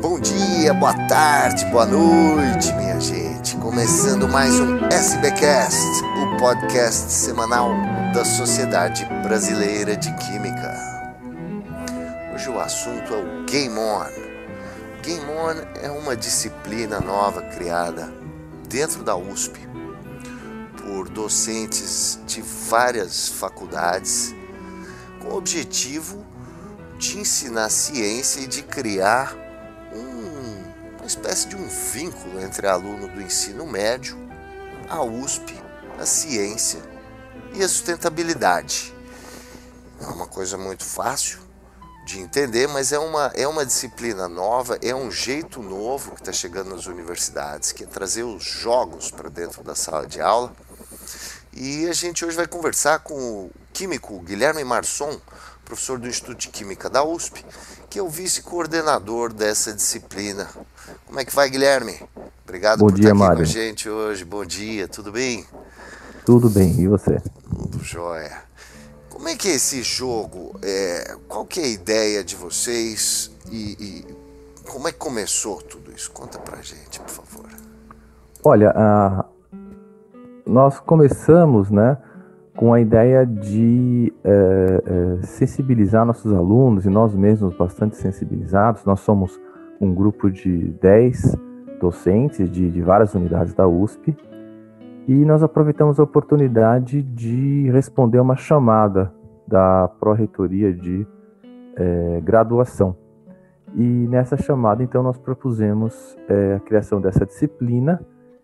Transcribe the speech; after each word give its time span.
Bom 0.00 0.18
dia, 0.18 0.72
boa 0.72 0.94
tarde, 1.08 1.66
boa 1.66 1.84
noite, 1.84 2.72
minha 2.72 2.98
gente. 2.98 3.54
Começando 3.56 4.26
mais 4.26 4.58
um 4.58 4.86
SBcast, 4.86 5.76
o 6.22 6.38
podcast 6.38 7.12
semanal 7.12 7.68
da 8.14 8.24
Sociedade 8.24 9.04
Brasileira 9.22 9.94
de 9.94 10.10
Química. 10.14 10.74
Hoje 12.34 12.48
o 12.48 12.58
assunto 12.58 13.12
é 13.12 13.16
o 13.18 13.44
Game 13.44 13.78
On. 13.78 14.06
Game 15.02 15.24
On 15.26 15.82
é 15.82 15.90
uma 15.90 16.16
disciplina 16.16 16.98
nova 16.98 17.42
criada 17.42 18.10
dentro 18.70 19.02
da 19.02 19.14
USP 19.14 19.60
por 20.82 21.10
docentes 21.10 22.18
de 22.26 22.40
várias 22.40 23.28
faculdades 23.28 24.34
com 25.20 25.28
o 25.28 25.36
objetivo 25.36 26.24
de 26.98 27.18
ensinar 27.18 27.68
ciência 27.68 28.40
e 28.40 28.46
de 28.46 28.62
criar 28.62 29.49
espécie 31.10 31.48
de 31.48 31.56
um 31.56 31.66
vínculo 31.66 32.40
entre 32.40 32.68
aluno 32.68 33.08
do 33.08 33.20
ensino 33.20 33.66
médio, 33.66 34.16
a 34.88 35.02
USP, 35.02 35.60
a 35.98 36.06
ciência 36.06 36.80
e 37.52 37.62
a 37.62 37.68
sustentabilidade. 37.68 38.94
Não 40.00 40.10
é 40.10 40.12
uma 40.12 40.26
coisa 40.26 40.56
muito 40.56 40.84
fácil 40.84 41.40
de 42.06 42.20
entender, 42.20 42.68
mas 42.68 42.92
é 42.92 42.98
uma, 42.98 43.32
é 43.34 43.46
uma 43.46 43.66
disciplina 43.66 44.28
nova, 44.28 44.78
é 44.80 44.94
um 44.94 45.10
jeito 45.10 45.60
novo 45.60 46.12
que 46.12 46.20
está 46.20 46.32
chegando 46.32 46.70
nas 46.70 46.86
universidades, 46.86 47.72
que 47.72 47.84
é 47.84 47.86
trazer 47.86 48.22
os 48.22 48.44
jogos 48.44 49.10
para 49.10 49.28
dentro 49.28 49.64
da 49.64 49.74
sala 49.74 50.06
de 50.06 50.20
aula. 50.20 50.52
E 51.52 51.88
a 51.88 51.92
gente 51.92 52.24
hoje 52.24 52.36
vai 52.36 52.46
conversar 52.46 53.00
com 53.00 53.14
o 53.14 53.50
químico 53.72 54.18
Guilherme 54.20 54.62
Marçom, 54.62 55.20
professor 55.64 55.98
do 55.98 56.08
Instituto 56.08 56.38
de 56.38 56.48
Química 56.48 56.88
da 56.88 57.04
USP, 57.04 57.44
que 57.90 57.98
é 57.98 58.02
o 58.02 58.08
vice-coordenador 58.08 59.32
dessa 59.32 59.72
disciplina. 59.72 60.48
Como 61.06 61.18
é 61.18 61.24
que 61.24 61.34
vai, 61.34 61.50
Guilherme? 61.50 62.00
Obrigado 62.44 62.78
Bom 62.78 62.86
por 62.86 62.94
dia, 62.94 63.06
estar 63.06 63.10
aqui 63.10 63.18
Mário. 63.18 63.36
com 63.38 63.42
a 63.42 63.46
gente 63.46 63.88
hoje. 63.90 64.24
Bom 64.24 64.44
dia, 64.44 64.86
tudo 64.86 65.10
bem? 65.10 65.44
Tudo 66.24 66.48
bem, 66.48 66.78
e 66.80 66.86
você? 66.86 67.20
Tudo 67.50 67.82
jóia. 67.82 68.42
Como 69.08 69.28
é 69.28 69.34
que 69.34 69.48
é 69.48 69.54
esse 69.56 69.82
jogo? 69.82 70.54
É, 70.62 71.16
qual 71.28 71.44
que 71.44 71.60
é 71.60 71.64
a 71.64 71.68
ideia 71.68 72.22
de 72.22 72.36
vocês 72.36 73.30
e, 73.50 74.04
e 74.06 74.06
como 74.70 74.86
é 74.86 74.92
que 74.92 74.98
começou 74.98 75.60
tudo 75.60 75.92
isso? 75.92 76.12
Conta 76.12 76.38
pra 76.38 76.62
gente, 76.62 77.00
por 77.00 77.10
favor. 77.10 77.46
Olha, 78.44 78.70
a- 78.70 79.24
nós 80.46 80.78
começamos, 80.80 81.70
né, 81.70 81.98
com 82.56 82.72
a 82.72 82.80
ideia 82.80 83.24
de 83.24 84.12
é, 84.24 84.30
é, 84.30 85.22
sensibilizar 85.22 86.04
nossos 86.04 86.32
alunos 86.32 86.84
e 86.84 86.90
nós 86.90 87.14
mesmos 87.14 87.54
bastante 87.56 87.96
sensibilizados. 87.96 88.84
Nós 88.84 89.00
somos 89.00 89.40
um 89.80 89.94
grupo 89.94 90.30
de 90.30 90.72
10 90.80 91.36
docentes 91.80 92.50
de, 92.50 92.70
de 92.70 92.82
várias 92.82 93.14
unidades 93.14 93.54
da 93.54 93.66
USP 93.66 94.16
e 95.08 95.24
nós 95.24 95.42
aproveitamos 95.42 95.98
a 95.98 96.02
oportunidade 96.02 97.02
de 97.02 97.70
responder 97.70 98.18
a 98.18 98.22
uma 98.22 98.36
chamada 98.36 99.12
da 99.46 99.88
Pró-Reitoria 99.98 100.72
de 100.72 101.06
é, 101.76 102.20
Graduação. 102.22 102.94
E 103.74 103.82
nessa 103.82 104.36
chamada, 104.36 104.82
então, 104.82 105.02
nós 105.02 105.18
propusemos 105.18 106.16
é, 106.28 106.54
a 106.54 106.60
criação 106.60 107.00
dessa 107.00 107.24
disciplina 107.24 108.00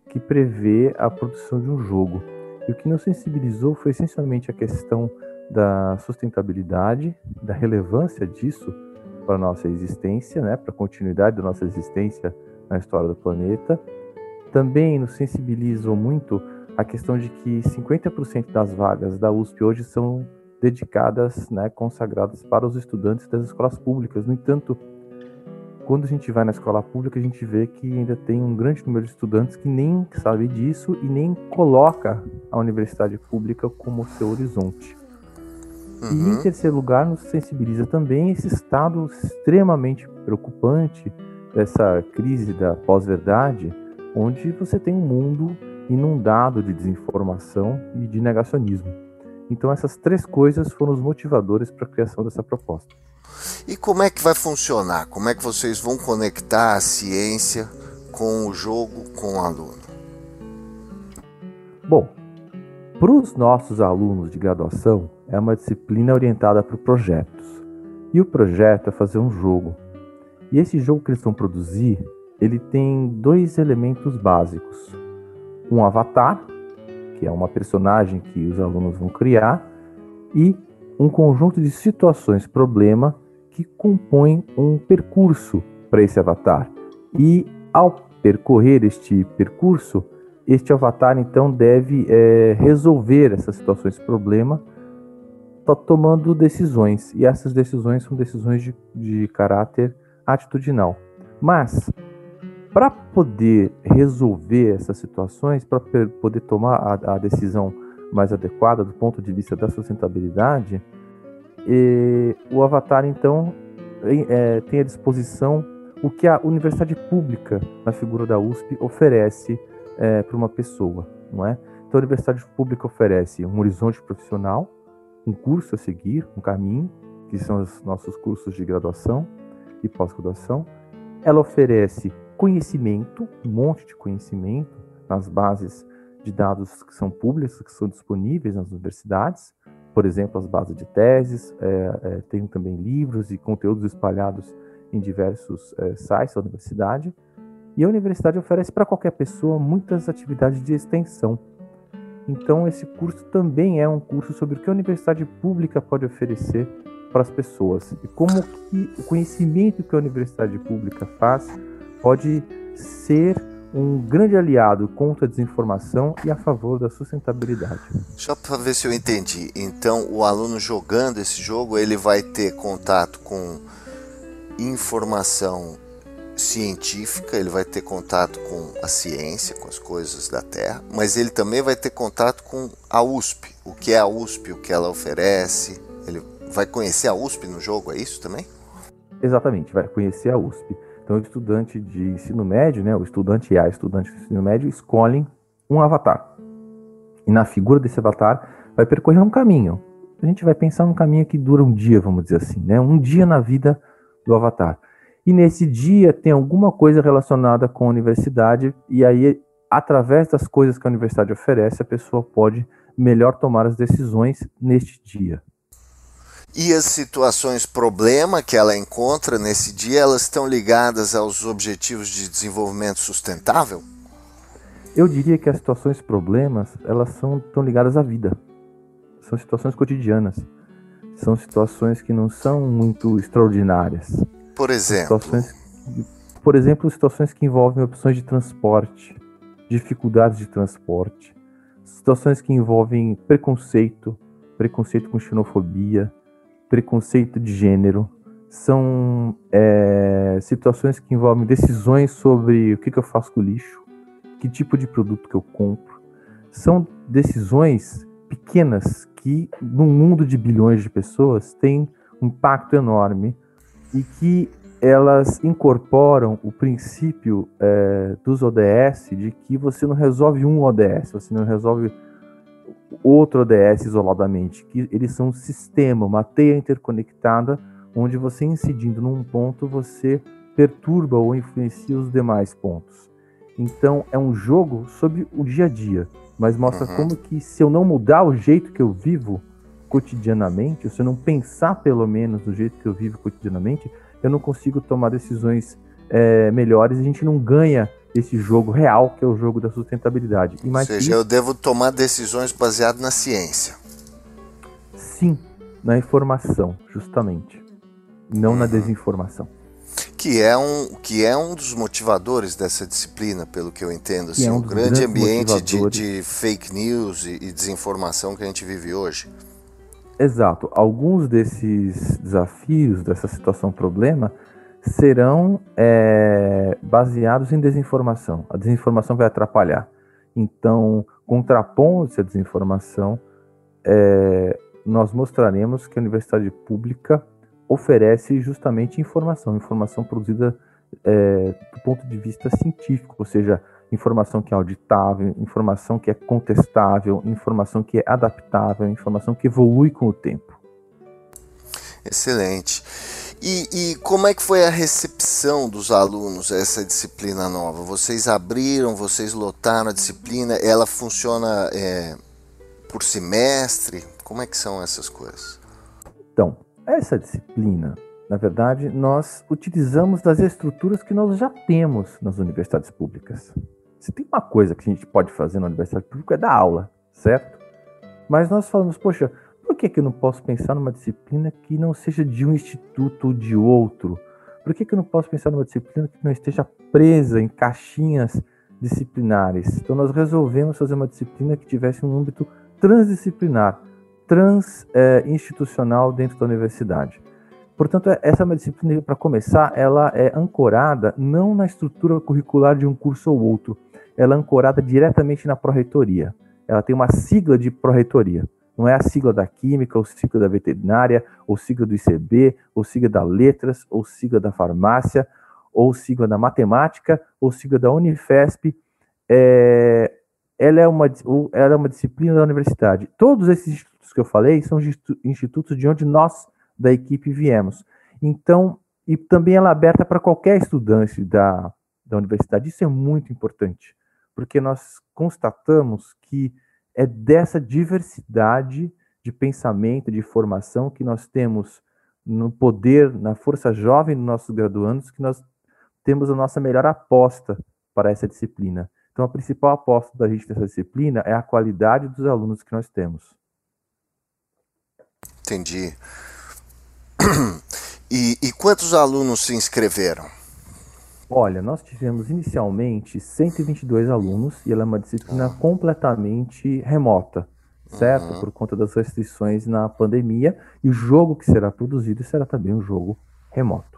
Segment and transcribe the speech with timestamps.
[0.09, 2.23] que prevê a produção de um jogo.
[2.69, 5.11] E o que nos sensibilizou foi essencialmente a questão
[5.50, 8.72] da sustentabilidade, da relevância disso
[9.25, 12.34] para a nossa existência, né, para a continuidade da nossa existência
[12.69, 13.78] na história do planeta.
[14.53, 16.41] Também nos sensibilizou muito
[16.76, 20.26] a questão de que 50% das vagas da USP hoje são
[20.60, 24.26] dedicadas, né, consagradas para os estudantes das escolas públicas.
[24.26, 24.76] No entanto,
[25.87, 28.85] quando a gente vai na escola pública, a gente vê que ainda tem um grande
[28.85, 34.29] número de estudantes que nem sabe disso e nem coloca a universidade pública como seu
[34.29, 34.97] horizonte.
[36.03, 36.43] E em Uhum.
[36.43, 41.11] terceiro lugar, nos sensibiliza também esse estado extremamente preocupante
[41.55, 43.73] dessa crise da pós-verdade,
[44.15, 45.57] onde você tem um mundo
[45.89, 49.06] inundado de desinformação e de negacionismo.
[49.51, 52.95] Então, essas três coisas foram os motivadores para a criação dessa proposta.
[53.69, 55.07] E como é que vai funcionar?
[55.07, 57.69] Como é que vocês vão conectar a ciência
[58.12, 59.87] com o jogo, com o aluno?
[61.89, 62.09] Bom,
[62.99, 67.45] para os nossos alunos de graduação, é uma disciplina orientada para projetos.
[68.12, 69.77] E o projeto é fazer um jogo.
[70.51, 71.99] E esse jogo que eles vão produzir,
[72.41, 74.95] ele tem dois elementos básicos.
[75.71, 76.45] Um avatar,
[77.19, 79.66] que é uma personagem que os alunos vão criar,
[80.34, 80.56] e
[80.99, 83.15] um conjunto de situações problema
[83.50, 86.71] que compõem um percurso para esse avatar.
[87.19, 90.05] E ao percorrer este percurso,
[90.47, 94.62] este avatar então deve é, resolver essas situações problema
[95.65, 99.94] to- tomando decisões e essas decisões são decisões de, de caráter
[100.25, 100.97] atitudinal
[101.41, 101.91] mas
[102.76, 105.81] para poder resolver essas situações para
[106.20, 107.72] poder tomar a, a decisão
[108.12, 110.82] mais adequada do ponto de vista da sustentabilidade
[112.53, 113.54] o avatar então
[114.04, 115.64] eh, tem à disposição
[116.03, 119.58] o que a universidade pública na figura da USP oferece
[120.28, 121.58] para uma pessoa, não é?
[121.88, 124.70] Então a universidade pública oferece um horizonte profissional,
[125.26, 126.93] um curso a seguir, um caminho,
[127.31, 129.26] que são os nossos cursos de graduação
[129.82, 130.66] e pós-graduação.
[131.25, 134.77] Ela oferece conhecimento, um monte de conhecimento
[135.09, 135.87] nas bases
[136.23, 139.55] de dados que são públicas, que são disponíveis nas universidades,
[139.97, 144.55] por exemplo, as bases de teses, é, é, também livros e conteúdos espalhados
[144.93, 147.15] em diversos é, sites da universidade.
[147.79, 151.39] E a universidade oferece para qualquer pessoa muitas atividades de extensão.
[152.29, 156.69] Então, esse curso também é um curso sobre o que a universidade pública pode oferecer
[157.11, 161.49] para as pessoas e como que o conhecimento que a universidade pública faz
[162.06, 162.41] pode
[162.76, 163.35] ser
[163.75, 167.81] um grande aliado contra a desinformação e a favor da sustentabilidade.
[168.17, 169.50] Só para ver se eu entendi.
[169.56, 173.58] Então, o aluno jogando esse jogo, ele vai ter contato com
[174.56, 175.76] informação
[176.37, 181.31] científica, ele vai ter contato com a ciência, com as coisas da Terra, mas ele
[181.31, 184.88] também vai ter contato com a USP, o que é a USP, o que ela
[184.88, 185.82] oferece.
[186.06, 186.23] Ele
[186.53, 188.47] vai conhecer a USP no jogo, é isso também?
[189.20, 190.86] Exatamente, vai conhecer a USP.
[191.06, 194.69] Então, o estudante de ensino médio, né, o estudante e a estudante de ensino médio
[194.69, 195.25] escolhem
[195.70, 196.35] um avatar.
[197.25, 199.81] E na figura desse avatar vai percorrer um caminho.
[200.20, 202.81] A gente vai pensar num caminho que dura um dia, vamos dizer assim, né?
[202.81, 203.81] Um dia na vida
[204.26, 204.81] do avatar.
[205.25, 210.76] E nesse dia tem alguma coisa relacionada com a universidade, e aí, através das coisas
[210.76, 212.67] que a universidade oferece, a pessoa pode
[212.99, 215.41] melhor tomar as decisões neste dia.
[216.54, 222.28] E as situações problema que ela encontra nesse dia, elas estão ligadas aos objetivos de
[222.28, 223.82] desenvolvimento sustentável?
[224.96, 228.37] Eu diria que as situações problemas, elas são estão ligadas à vida.
[229.28, 230.37] São situações cotidianas.
[231.16, 234.25] São situações que não são muito extraordinárias.
[234.54, 235.54] Por exemplo, situações,
[236.43, 239.14] por exemplo, situações que envolvem opções de transporte,
[239.69, 241.34] dificuldades de transporte,
[241.84, 244.19] situações que envolvem preconceito,
[244.56, 246.12] preconceito com xenofobia,
[246.69, 248.09] preconceito de gênero,
[248.49, 253.83] são é, situações que envolvem decisões sobre o que, que eu faço com o lixo,
[254.41, 256.01] que tipo de produto que eu compro.
[256.51, 261.89] São decisões pequenas que, num mundo de bilhões de pessoas, têm
[262.21, 263.37] um impacto enorme
[263.95, 264.49] e que
[264.81, 271.35] elas incorporam o princípio é, dos ODS de que você não resolve um ODS, você
[271.35, 271.93] não resolve
[273.03, 277.59] outro ODS isoladamente, que eles são um sistema, uma teia interconectada,
[277.94, 280.21] onde você incidindo num ponto, você
[280.55, 283.11] perturba ou influencia os demais pontos.
[283.59, 286.06] Então é um jogo sobre o dia a dia,
[286.38, 286.97] mas mostra uhum.
[286.97, 289.41] como que se eu não mudar o jeito que eu vivo
[289.89, 293.91] cotidianamente, se eu não pensar pelo menos do jeito que eu vivo cotidianamente,
[294.23, 295.79] eu não consigo tomar decisões
[296.11, 300.57] é, melhores, a gente não ganha esse jogo real, que é o jogo da sustentabilidade.
[300.63, 303.77] E mais Ou seja, eu devo tomar decisões baseadas na ciência.
[304.95, 305.39] Sim,
[305.83, 307.63] na informação, justamente.
[308.33, 308.57] Não uhum.
[308.57, 309.49] na desinformação.
[310.17, 314.33] Que é, um, que é um dos motivadores dessa disciplina, pelo que eu entendo.
[314.33, 318.47] Assim, é um o grande ambiente de, de, fake news e, e desinformação que a
[318.47, 319.29] gente vive hoje.
[320.19, 320.69] Exato.
[320.73, 324.33] Alguns desses desafios, dessa situação problema,
[324.87, 328.47] serão é, baseados em desinformação.
[328.49, 329.88] A desinformação vai atrapalhar.
[330.35, 333.19] Então, contrapondo-se à desinformação,
[333.85, 337.23] é, nós mostraremos que a universidade pública
[337.69, 340.56] oferece justamente informação, informação produzida
[341.05, 343.61] é, do ponto de vista científico, ou seja,
[343.91, 349.91] informação que é auditável, informação que é contestável, informação que é adaptável, informação que evolui
[349.91, 350.56] com o tempo.
[352.05, 352.82] Excelente.
[353.43, 357.83] E, e, como é que foi a recepção dos alunos a essa disciplina nova?
[357.83, 362.17] Vocês abriram, vocês lotaram a disciplina, ela funciona é,
[362.91, 364.03] por semestre?
[364.25, 365.61] Como é que são essas coisas?
[366.33, 366.56] Então,
[366.87, 367.94] essa disciplina,
[368.29, 373.53] na verdade, nós utilizamos das estruturas que nós já temos nas universidades públicas.
[374.00, 376.91] Se tem uma coisa que a gente pode fazer na universidade pública é dar aula,
[377.12, 377.59] certo?
[378.29, 379.31] Mas nós falamos, poxa,
[379.67, 383.29] por que, que eu não posso pensar numa disciplina que não seja de um instituto
[383.29, 384.19] ou de outro?
[384.65, 388.41] Por que, que eu não posso pensar numa disciplina que não esteja presa em caixinhas
[388.81, 389.79] disciplinares?
[389.79, 392.47] Então, nós resolvemos fazer uma disciplina que tivesse um âmbito
[392.81, 393.81] transdisciplinar,
[394.27, 397.21] transinstitucional é, dentro da universidade.
[397.77, 402.87] Portanto, essa é uma disciplina, para começar, ela é ancorada não na estrutura curricular de
[402.87, 403.77] um curso ou outro,
[404.17, 406.35] ela é ancorada diretamente na pró-reitoria.
[406.67, 408.49] Ela tem uma sigla de pró-reitoria.
[408.77, 412.85] Não é a sigla da química, ou sigla da veterinária, ou sigla do ICB, ou
[412.85, 415.27] sigla da letras, ou sigla da farmácia,
[415.73, 418.77] ou sigla da matemática, ou sigla da Unifesp.
[419.29, 420.13] É,
[420.59, 421.06] ela, é uma,
[421.53, 423.09] ela é uma disciplina da universidade.
[423.19, 424.79] Todos esses institutos que eu falei são
[425.25, 426.47] institutos de onde nós,
[426.79, 427.85] da equipe, viemos.
[428.23, 431.73] Então, e também ela é aberta para qualquer estudante da,
[432.05, 432.69] da universidade.
[432.69, 433.95] Isso é muito importante,
[434.35, 436.53] porque nós constatamos que
[436.96, 438.91] é dessa diversidade
[439.22, 441.82] de pensamento, de formação que nós temos
[442.24, 445.44] no poder, na força jovem dos nossos graduandos, que nós
[446.03, 447.58] temos a nossa melhor aposta
[447.94, 448.91] para essa disciplina.
[449.12, 452.88] Então, a principal aposta da gente nessa disciplina é a qualidade dos alunos que nós
[452.88, 453.34] temos.
[455.41, 455.94] Entendi.
[458.08, 460.24] E, e quantos alunos se inscreveram?
[461.29, 467.49] Olha, nós tivemos inicialmente 122 alunos e ela é uma disciplina completamente remota,
[467.89, 468.35] certo?
[468.35, 468.41] Uhum.
[468.41, 472.81] Por conta das restrições na pandemia e o jogo que será produzido será também um
[472.81, 473.19] jogo
[473.51, 473.97] remoto.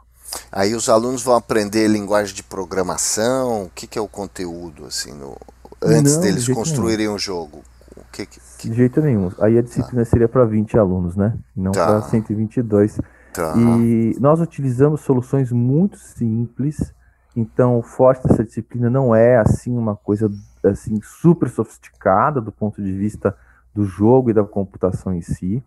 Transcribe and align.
Aí 0.50 0.74
os 0.74 0.88
alunos 0.88 1.22
vão 1.22 1.34
aprender 1.34 1.86
linguagem 1.86 2.34
de 2.34 2.42
programação, 2.42 3.64
o 3.64 3.70
que, 3.70 3.86
que 3.86 3.98
é 3.98 4.02
o 4.02 4.08
conteúdo 4.08 4.86
assim 4.86 5.12
no 5.12 5.36
antes 5.82 6.14
Não, 6.14 6.22
deles 6.22 6.44
de 6.44 6.54
construírem 6.54 7.06
nenhum. 7.06 7.14
o 7.14 7.18
jogo. 7.18 7.62
O 7.96 8.02
que, 8.10 8.26
que, 8.26 8.68
De 8.68 8.74
jeito 8.74 9.00
nenhum. 9.00 9.30
Aí 9.38 9.58
a 9.58 9.62
disciplina 9.62 10.04
tá. 10.04 10.10
seria 10.10 10.28
para 10.28 10.44
20 10.44 10.78
alunos, 10.78 11.16
né? 11.16 11.36
Não 11.54 11.72
tá. 11.72 11.86
para 11.86 12.02
122. 12.02 13.00
Tá. 13.32 13.54
E 13.56 14.16
nós 14.18 14.40
utilizamos 14.40 15.02
soluções 15.02 15.52
muito 15.52 15.98
simples 15.98 16.92
Então, 17.40 17.78
o 17.78 17.82
forte 17.82 18.26
dessa 18.26 18.42
disciplina 18.42 18.90
não 18.90 19.14
é 19.14 19.36
assim 19.36 19.78
uma 19.78 19.94
coisa 19.94 20.28
assim 20.64 21.00
super 21.00 21.48
sofisticada 21.48 22.40
do 22.40 22.50
ponto 22.50 22.82
de 22.82 22.92
vista 22.92 23.32
do 23.72 23.84
jogo 23.84 24.28
e 24.28 24.34
da 24.34 24.42
computação 24.42 25.14
em 25.14 25.20
si. 25.20 25.62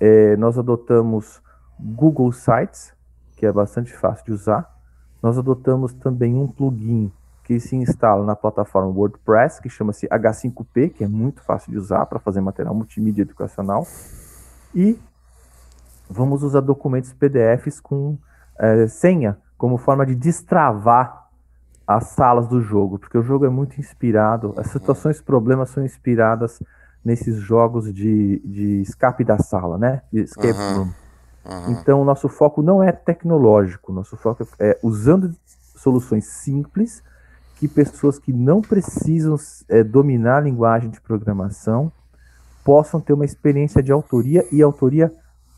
É, 0.00 0.38
nós 0.38 0.58
adotamos 0.58 1.42
Google 1.78 2.32
Sites, 2.32 2.94
que 3.36 3.44
é 3.44 3.52
bastante 3.52 3.92
fácil 3.92 4.24
de 4.24 4.32
usar. 4.32 4.74
Nós 5.22 5.36
adotamos 5.36 5.92
também 5.92 6.34
um 6.34 6.48
plugin 6.48 7.12
que 7.44 7.60
se 7.60 7.76
instala 7.76 8.24
na 8.24 8.34
plataforma 8.34 8.88
WordPress, 8.88 9.60
que 9.60 9.68
chama-se 9.68 10.08
H5P, 10.08 10.94
que 10.94 11.04
é 11.04 11.08
muito 11.08 11.42
fácil 11.42 11.72
de 11.72 11.76
usar 11.76 12.06
para 12.06 12.18
fazer 12.18 12.40
material 12.40 12.74
multimídia 12.74 13.20
educacional. 13.20 13.86
E 14.74 14.98
vamos 16.08 16.42
usar 16.42 16.60
documentos 16.60 17.12
PDFs 17.12 17.80
com 17.80 18.16
é, 18.58 18.86
senha 18.86 19.36
como 19.62 19.78
forma 19.78 20.04
de 20.04 20.16
destravar 20.16 21.28
as 21.86 22.08
salas 22.08 22.48
do 22.48 22.60
jogo, 22.60 22.98
porque 22.98 23.16
o 23.16 23.22
jogo 23.22 23.46
é 23.46 23.48
muito 23.48 23.78
inspirado, 23.78 24.52
as 24.56 24.66
situações 24.72 25.20
problemas 25.20 25.70
são 25.70 25.84
inspiradas 25.84 26.60
nesses 27.04 27.36
jogos 27.36 27.94
de, 27.94 28.40
de 28.44 28.82
escape 28.82 29.22
da 29.22 29.38
sala, 29.38 29.78
né? 29.78 30.02
De 30.12 30.22
escape 30.22 30.58
uhum. 30.58 30.78
room. 30.78 30.92
Uhum. 31.44 31.70
Então, 31.70 32.02
o 32.02 32.04
nosso 32.04 32.28
foco 32.28 32.60
não 32.60 32.82
é 32.82 32.90
tecnológico, 32.90 33.92
nosso 33.92 34.16
foco 34.16 34.44
é 34.58 34.76
usando 34.82 35.32
soluções 35.76 36.24
simples 36.26 37.00
que 37.54 37.68
pessoas 37.68 38.18
que 38.18 38.32
não 38.32 38.60
precisam 38.60 39.36
é, 39.68 39.84
dominar 39.84 40.38
a 40.38 40.40
linguagem 40.40 40.90
de 40.90 41.00
programação 41.00 41.92
possam 42.64 43.00
ter 43.00 43.12
uma 43.12 43.24
experiência 43.24 43.80
de 43.80 43.92
autoria 43.92 44.44
e 44.50 44.60
autoria 44.60 45.12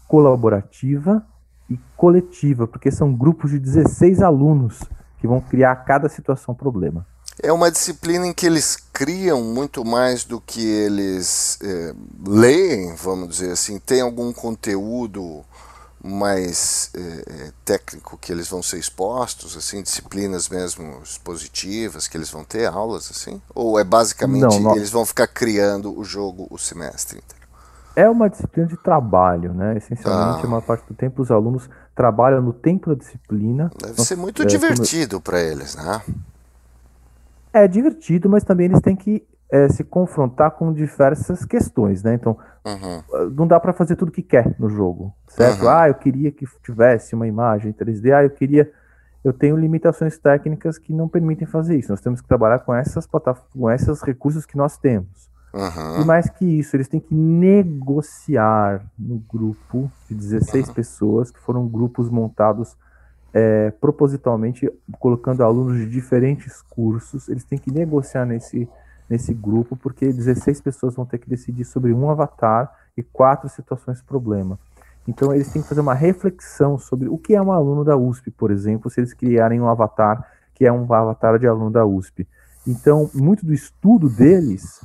colaborativa 0.07 1.25
e 1.69 1.79
coletiva, 1.97 2.67
porque 2.67 2.91
são 2.91 3.13
grupos 3.13 3.51
de 3.51 3.59
16 3.59 4.23
alunos 4.23 4.81
que 5.19 5.27
vão 5.27 5.41
criar 5.41 5.75
cada 5.77 6.09
situação 6.09 6.55
problema. 6.55 7.07
É 7.43 7.53
uma 7.53 7.71
disciplina 7.71 8.27
em 8.27 8.33
que 8.33 8.47
eles 8.47 8.77
criam 8.93 9.43
muito 9.43 9.85
mais 9.85 10.25
do 10.25 10.41
que 10.41 10.65
eles 10.65 11.59
é, 11.63 11.95
leem, 12.27 12.95
vamos 12.95 13.29
dizer 13.29 13.51
assim. 13.51 13.79
Tem 13.79 14.01
algum 14.01 14.33
conteúdo 14.33 15.45
mais 16.03 16.91
é, 16.95 17.51
técnico 17.65 18.19
que 18.19 18.31
eles 18.31 18.47
vão 18.49 18.63
ser 18.63 18.79
expostos, 18.79 19.57
assim, 19.57 19.83
disciplinas 19.83 20.51
mesmo 20.51 21.01
expositivas 21.03 22.07
que 22.07 22.17
eles 22.17 22.31
vão 22.31 22.45
ter 22.45 22.67
aulas, 22.67 23.11
assim? 23.11 23.41
Ou 23.55 23.79
é 23.79 23.85
basicamente 23.85 24.43
não, 24.43 24.61
não. 24.61 24.77
eles 24.77 24.91
vão 24.91 25.07
ficar 25.07 25.27
criando 25.27 25.99
o 25.99 26.05
jogo 26.05 26.47
o 26.51 26.59
semestre 26.59 27.19
inteiro? 27.19 27.44
É 27.97 28.09
uma 28.09 28.29
disciplina 28.29 28.67
de 28.67 28.77
trabalho, 28.77 29.55
né? 29.55 29.77
Essencialmente, 29.77 30.43
ah. 30.43 30.47
a 30.47 30.51
maior 30.51 30.63
parte 30.63 30.87
do 30.87 30.95
tempo 30.95 31.23
os 31.23 31.31
alunos 31.31 31.69
trabalham 31.95 32.43
no 32.43 32.53
tempo 32.53 32.91
da 32.91 32.97
disciplina. 32.97 33.71
Deve 33.81 34.01
ser 34.01 34.17
muito 34.17 34.43
é, 34.43 34.47
divertido 34.47 35.17
como... 35.17 35.23
para 35.23 35.41
eles, 35.41 35.77
né? 35.77 36.03
É 37.53 37.69
divertido, 37.69 38.29
mas 38.29 38.43
também 38.43 38.67
eles 38.67 38.81
têm 38.81 38.97
que 38.97 39.25
é, 39.51 39.69
se 39.69 39.85
confrontar 39.85 40.51
com 40.51 40.73
diversas 40.73 41.45
questões, 41.45 42.03
né? 42.03 42.15
Então, 42.15 42.37
uhum. 42.65 43.31
não 43.31 43.47
dá 43.47 43.61
para 43.61 43.73
fazer 43.73 43.95
tudo 43.95 44.11
que 44.11 44.23
quer 44.23 44.57
no 44.59 44.69
jogo, 44.69 45.15
certo? 45.29 45.63
Uhum. 45.63 45.69
Ah, 45.69 45.89
eu 45.89 45.95
queria 45.95 46.33
que 46.33 46.45
tivesse 46.65 47.15
uma 47.15 47.29
imagem 47.29 47.73
3D. 47.73 48.13
Ah, 48.13 48.25
eu 48.25 48.31
queria. 48.31 48.71
Eu 49.23 49.33
tenho 49.33 49.57
limitações 49.57 50.19
técnicas 50.19 50.77
que 50.77 50.93
não 50.93 51.09
permitem 51.09 51.47
fazer 51.47 51.79
isso. 51.79 51.91
Nós 51.91 52.01
temos 52.01 52.21
que 52.21 52.27
trabalhar 52.27 52.59
com 52.59 52.75
essas 52.75 53.07
com 53.07 53.71
esses 53.71 54.03
recursos 54.03 54.45
que 54.45 54.57
nós 54.57 54.77
temos. 54.77 55.31
Uhum. 55.55 56.03
E 56.03 56.05
mais 56.05 56.29
que 56.29 56.45
isso, 56.45 56.75
eles 56.75 56.89
têm 56.89 56.99
que 56.99 57.15
negociar 57.15 58.85
no 58.99 59.19
grupo 59.19 59.89
de 60.09 60.17
16 60.17 60.67
uhum. 60.69 60.75
pessoas, 60.75 61.31
que 61.31 61.39
foram 61.39 61.69
grupos 61.69 62.11
montados 62.11 62.77
é, 63.33 63.71
propositalmente, 63.81 64.69
colocando 64.99 65.45
alunos 65.45 65.79
de 65.79 65.89
diferentes 65.89 66.61
cursos. 66.61 67.29
Eles 67.29 67.45
têm 67.45 67.57
que 67.57 67.71
negociar 67.71 68.27
nesse, 68.27 68.69
nesse 69.09 69.33
grupo, 69.33 69.77
porque 69.77 70.13
16 70.13 70.61
pessoas 70.61 70.97
vão 70.97 71.07
ter 71.07 71.19
que 71.19 71.29
decidir 71.29 71.65
sobre 71.65 71.93
um 71.93 72.11
avatar 72.11 72.73
e 72.97 73.03
quatro 73.03 73.49
situações 73.49 74.03
problema. 74.03 74.59
Então, 75.07 75.33
eles 75.33 75.53
têm 75.53 75.63
que 75.63 75.69
fazer 75.69 75.83
uma 75.83 75.95
reflexão 75.95 76.79
sobre 76.79 77.09
o 77.09 77.17
que 77.17 77.35
é 77.35 77.41
um 77.41 77.53
aluno 77.53 77.85
da 77.85 77.97
USP, 77.97 78.33
por 78.33 78.51
exemplo, 78.51 78.91
se 78.91 78.99
eles 78.99 79.15
criarem 79.15 79.61
um 79.61 79.69
avatar 79.69 80.27
que 80.53 80.65
é 80.65 80.73
um 80.73 80.93
avatar 80.93 81.39
de 81.39 81.47
aluno 81.47 81.71
da 81.71 81.85
USP. 81.85 82.27
Então, 82.67 83.11
muito 83.13 83.45
do 83.45 83.53
estudo 83.53 84.09
deles 84.09 84.81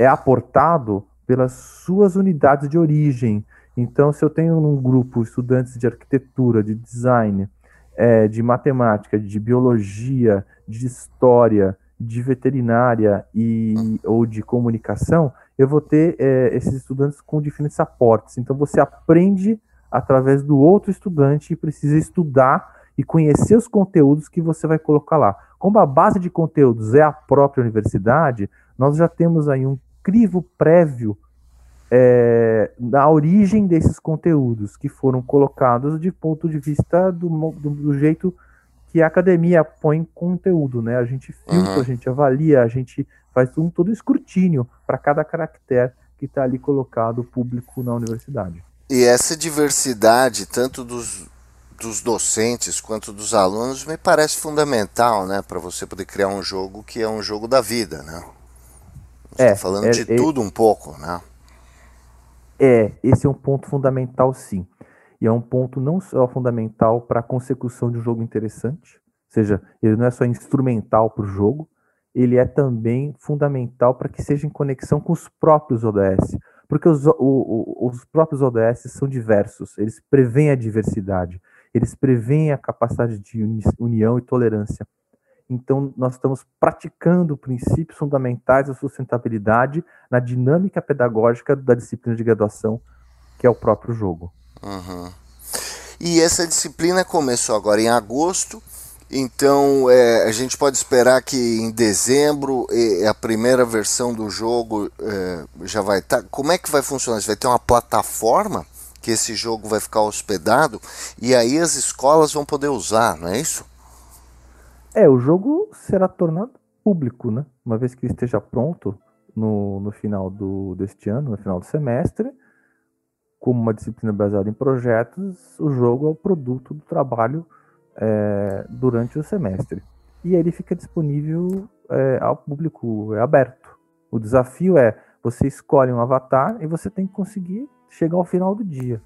é 0.00 0.06
aportado 0.06 1.04
pelas 1.26 1.52
suas 1.52 2.16
unidades 2.16 2.70
de 2.70 2.78
origem. 2.78 3.44
Então, 3.76 4.12
se 4.14 4.24
eu 4.24 4.30
tenho 4.30 4.56
um 4.56 4.80
grupo 4.80 5.22
estudantes 5.22 5.76
de 5.78 5.86
arquitetura, 5.86 6.62
de 6.62 6.74
design, 6.74 7.46
é, 7.94 8.26
de 8.26 8.42
matemática, 8.42 9.18
de 9.18 9.38
biologia, 9.38 10.44
de 10.66 10.86
história, 10.86 11.76
de 12.00 12.22
veterinária 12.22 13.26
e, 13.34 14.00
ou 14.02 14.24
de 14.24 14.42
comunicação, 14.42 15.30
eu 15.58 15.68
vou 15.68 15.82
ter 15.82 16.16
é, 16.18 16.56
esses 16.56 16.72
estudantes 16.72 17.20
com 17.20 17.42
diferentes 17.42 17.78
aportes. 17.78 18.38
Então, 18.38 18.56
você 18.56 18.80
aprende 18.80 19.60
através 19.90 20.42
do 20.42 20.56
outro 20.56 20.90
estudante 20.90 21.52
e 21.52 21.56
precisa 21.56 21.98
estudar 21.98 22.74
e 22.96 23.04
conhecer 23.04 23.54
os 23.54 23.68
conteúdos 23.68 24.30
que 24.30 24.40
você 24.40 24.66
vai 24.66 24.78
colocar 24.78 25.18
lá. 25.18 25.36
Como 25.58 25.78
a 25.78 25.84
base 25.84 26.18
de 26.18 26.30
conteúdos 26.30 26.94
é 26.94 27.02
a 27.02 27.12
própria 27.12 27.60
universidade, 27.60 28.48
nós 28.78 28.96
já 28.96 29.06
temos 29.06 29.46
aí 29.46 29.66
um 29.66 29.76
crivo 30.02 30.42
prévio 30.56 31.16
é, 31.90 32.70
da 32.78 33.08
origem 33.08 33.66
desses 33.66 33.98
conteúdos 33.98 34.76
que 34.76 34.88
foram 34.88 35.20
colocados 35.20 36.00
de 36.00 36.12
ponto 36.12 36.48
de 36.48 36.58
vista 36.58 37.10
do, 37.10 37.28
do, 37.52 37.70
do 37.70 37.98
jeito 37.98 38.34
que 38.92 39.02
a 39.02 39.06
academia 39.06 39.64
põe 39.64 40.06
conteúdo, 40.14 40.82
né? 40.82 40.96
A 40.96 41.04
gente 41.04 41.32
filtra, 41.32 41.74
uhum. 41.74 41.80
a 41.80 41.84
gente 41.84 42.08
avalia, 42.08 42.62
a 42.62 42.68
gente 42.68 43.06
faz 43.32 43.56
um 43.56 43.70
todo 43.70 43.92
escrutínio 43.92 44.68
para 44.86 44.98
cada 44.98 45.24
caractere 45.24 45.92
que 46.18 46.26
está 46.26 46.42
ali 46.42 46.58
colocado 46.58 47.24
público 47.24 47.82
na 47.82 47.94
universidade. 47.94 48.62
E 48.88 49.04
essa 49.04 49.36
diversidade, 49.36 50.46
tanto 50.46 50.84
dos, 50.84 51.26
dos 51.80 52.00
docentes 52.00 52.80
quanto 52.80 53.12
dos 53.12 53.32
alunos, 53.32 53.84
me 53.84 53.96
parece 53.96 54.38
fundamental, 54.38 55.26
né, 55.26 55.42
para 55.46 55.60
você 55.60 55.86
poder 55.86 56.04
criar 56.04 56.28
um 56.28 56.42
jogo 56.42 56.82
que 56.82 57.00
é 57.00 57.08
um 57.08 57.22
jogo 57.22 57.46
da 57.46 57.60
vida, 57.60 58.02
né? 58.02 58.22
É, 59.40 59.56
falando 59.56 59.86
é, 59.86 59.90
de 59.90 60.12
é, 60.12 60.16
tudo 60.16 60.40
um 60.40 60.50
pouco, 60.50 60.98
né? 60.98 61.20
É, 62.58 62.92
esse 63.02 63.26
é 63.26 63.30
um 63.30 63.34
ponto 63.34 63.66
fundamental, 63.66 64.34
sim. 64.34 64.66
E 65.18 65.26
é 65.26 65.32
um 65.32 65.40
ponto 65.40 65.80
não 65.80 65.98
só 65.98 66.28
fundamental 66.28 67.00
para 67.00 67.20
a 67.20 67.22
consecução 67.22 67.90
de 67.90 67.98
um 67.98 68.02
jogo 68.02 68.22
interessante, 68.22 68.96
ou 68.96 69.32
seja, 69.32 69.62
ele 69.82 69.96
não 69.96 70.04
é 70.04 70.10
só 70.10 70.26
instrumental 70.26 71.08
para 71.10 71.24
o 71.24 71.26
jogo, 71.26 71.68
ele 72.14 72.36
é 72.36 72.44
também 72.44 73.14
fundamental 73.18 73.94
para 73.94 74.08
que 74.08 74.22
seja 74.22 74.46
em 74.46 74.50
conexão 74.50 75.00
com 75.00 75.12
os 75.12 75.28
próprios 75.40 75.84
ODS. 75.84 76.36
Porque 76.68 76.88
os, 76.88 77.06
o, 77.06 77.14
o, 77.18 77.88
os 77.88 78.04
próprios 78.04 78.42
ODS 78.42 78.92
são 78.92 79.08
diversos, 79.08 79.76
eles 79.78 80.02
preveem 80.10 80.50
a 80.50 80.54
diversidade, 80.54 81.40
eles 81.72 81.94
preveem 81.94 82.52
a 82.52 82.58
capacidade 82.58 83.18
de 83.18 83.42
união 83.78 84.18
e 84.18 84.22
tolerância. 84.22 84.86
Então, 85.50 85.92
nós 85.96 86.14
estamos 86.14 86.46
praticando 86.60 87.36
princípios 87.36 87.98
fundamentais 87.98 88.68
da 88.68 88.74
sustentabilidade 88.74 89.84
na 90.08 90.20
dinâmica 90.20 90.80
pedagógica 90.80 91.56
da 91.56 91.74
disciplina 91.74 92.16
de 92.16 92.22
graduação, 92.22 92.80
que 93.36 93.48
é 93.48 93.50
o 93.50 93.54
próprio 93.54 93.92
jogo. 93.92 94.32
Uhum. 94.62 95.10
E 95.98 96.20
essa 96.20 96.46
disciplina 96.46 97.04
começou 97.04 97.56
agora 97.56 97.80
em 97.80 97.88
agosto, 97.88 98.62
então 99.10 99.90
é, 99.90 100.28
a 100.28 100.30
gente 100.30 100.56
pode 100.56 100.76
esperar 100.76 101.20
que 101.20 101.36
em 101.36 101.72
dezembro 101.72 102.66
a 103.08 103.12
primeira 103.12 103.64
versão 103.64 104.14
do 104.14 104.30
jogo 104.30 104.90
é, 105.00 105.44
já 105.64 105.82
vai 105.82 105.98
estar. 105.98 106.22
Tá. 106.22 106.28
Como 106.30 106.52
é 106.52 106.58
que 106.58 106.70
vai 106.70 106.80
funcionar? 106.80 107.20
Vai 107.20 107.34
ter 107.36 107.48
uma 107.48 107.58
plataforma 107.58 108.64
que 109.02 109.10
esse 109.10 109.34
jogo 109.34 109.68
vai 109.68 109.80
ficar 109.80 110.02
hospedado 110.02 110.80
e 111.20 111.34
aí 111.34 111.58
as 111.58 111.74
escolas 111.74 112.32
vão 112.32 112.44
poder 112.44 112.68
usar, 112.68 113.16
não 113.16 113.28
é 113.28 113.40
isso? 113.40 113.64
É, 114.94 115.08
o 115.08 115.18
jogo 115.18 115.68
será 115.72 116.08
tornado 116.08 116.52
público, 116.82 117.30
né? 117.30 117.46
Uma 117.64 117.78
vez 117.78 117.94
que 117.94 118.06
esteja 118.06 118.40
pronto 118.40 118.98
no, 119.36 119.78
no 119.80 119.92
final 119.92 120.28
do, 120.28 120.74
deste 120.74 121.08
ano, 121.08 121.30
no 121.30 121.36
final 121.36 121.60
do 121.60 121.66
semestre, 121.66 122.32
como 123.38 123.60
uma 123.60 123.72
disciplina 123.72 124.12
baseada 124.12 124.50
em 124.50 124.52
projetos, 124.52 125.58
o 125.60 125.70
jogo 125.70 126.08
é 126.08 126.10
o 126.10 126.14
produto 126.14 126.74
do 126.74 126.84
trabalho 126.84 127.46
é, 127.96 128.66
durante 128.68 129.18
o 129.18 129.22
semestre. 129.22 129.80
E 130.24 130.34
ele 130.34 130.50
fica 130.50 130.74
disponível 130.74 131.68
é, 131.88 132.18
ao 132.20 132.36
público, 132.36 133.14
é 133.14 133.20
aberto. 133.20 133.78
O 134.10 134.18
desafio 134.18 134.76
é 134.76 134.98
você 135.22 135.46
escolhe 135.46 135.92
um 135.92 136.00
avatar 136.00 136.56
e 136.60 136.66
você 136.66 136.90
tem 136.90 137.06
que 137.06 137.12
conseguir 137.12 137.68
chegar 137.88 138.16
ao 138.16 138.24
final 138.24 138.54
do 138.54 138.64
dia 138.64 139.00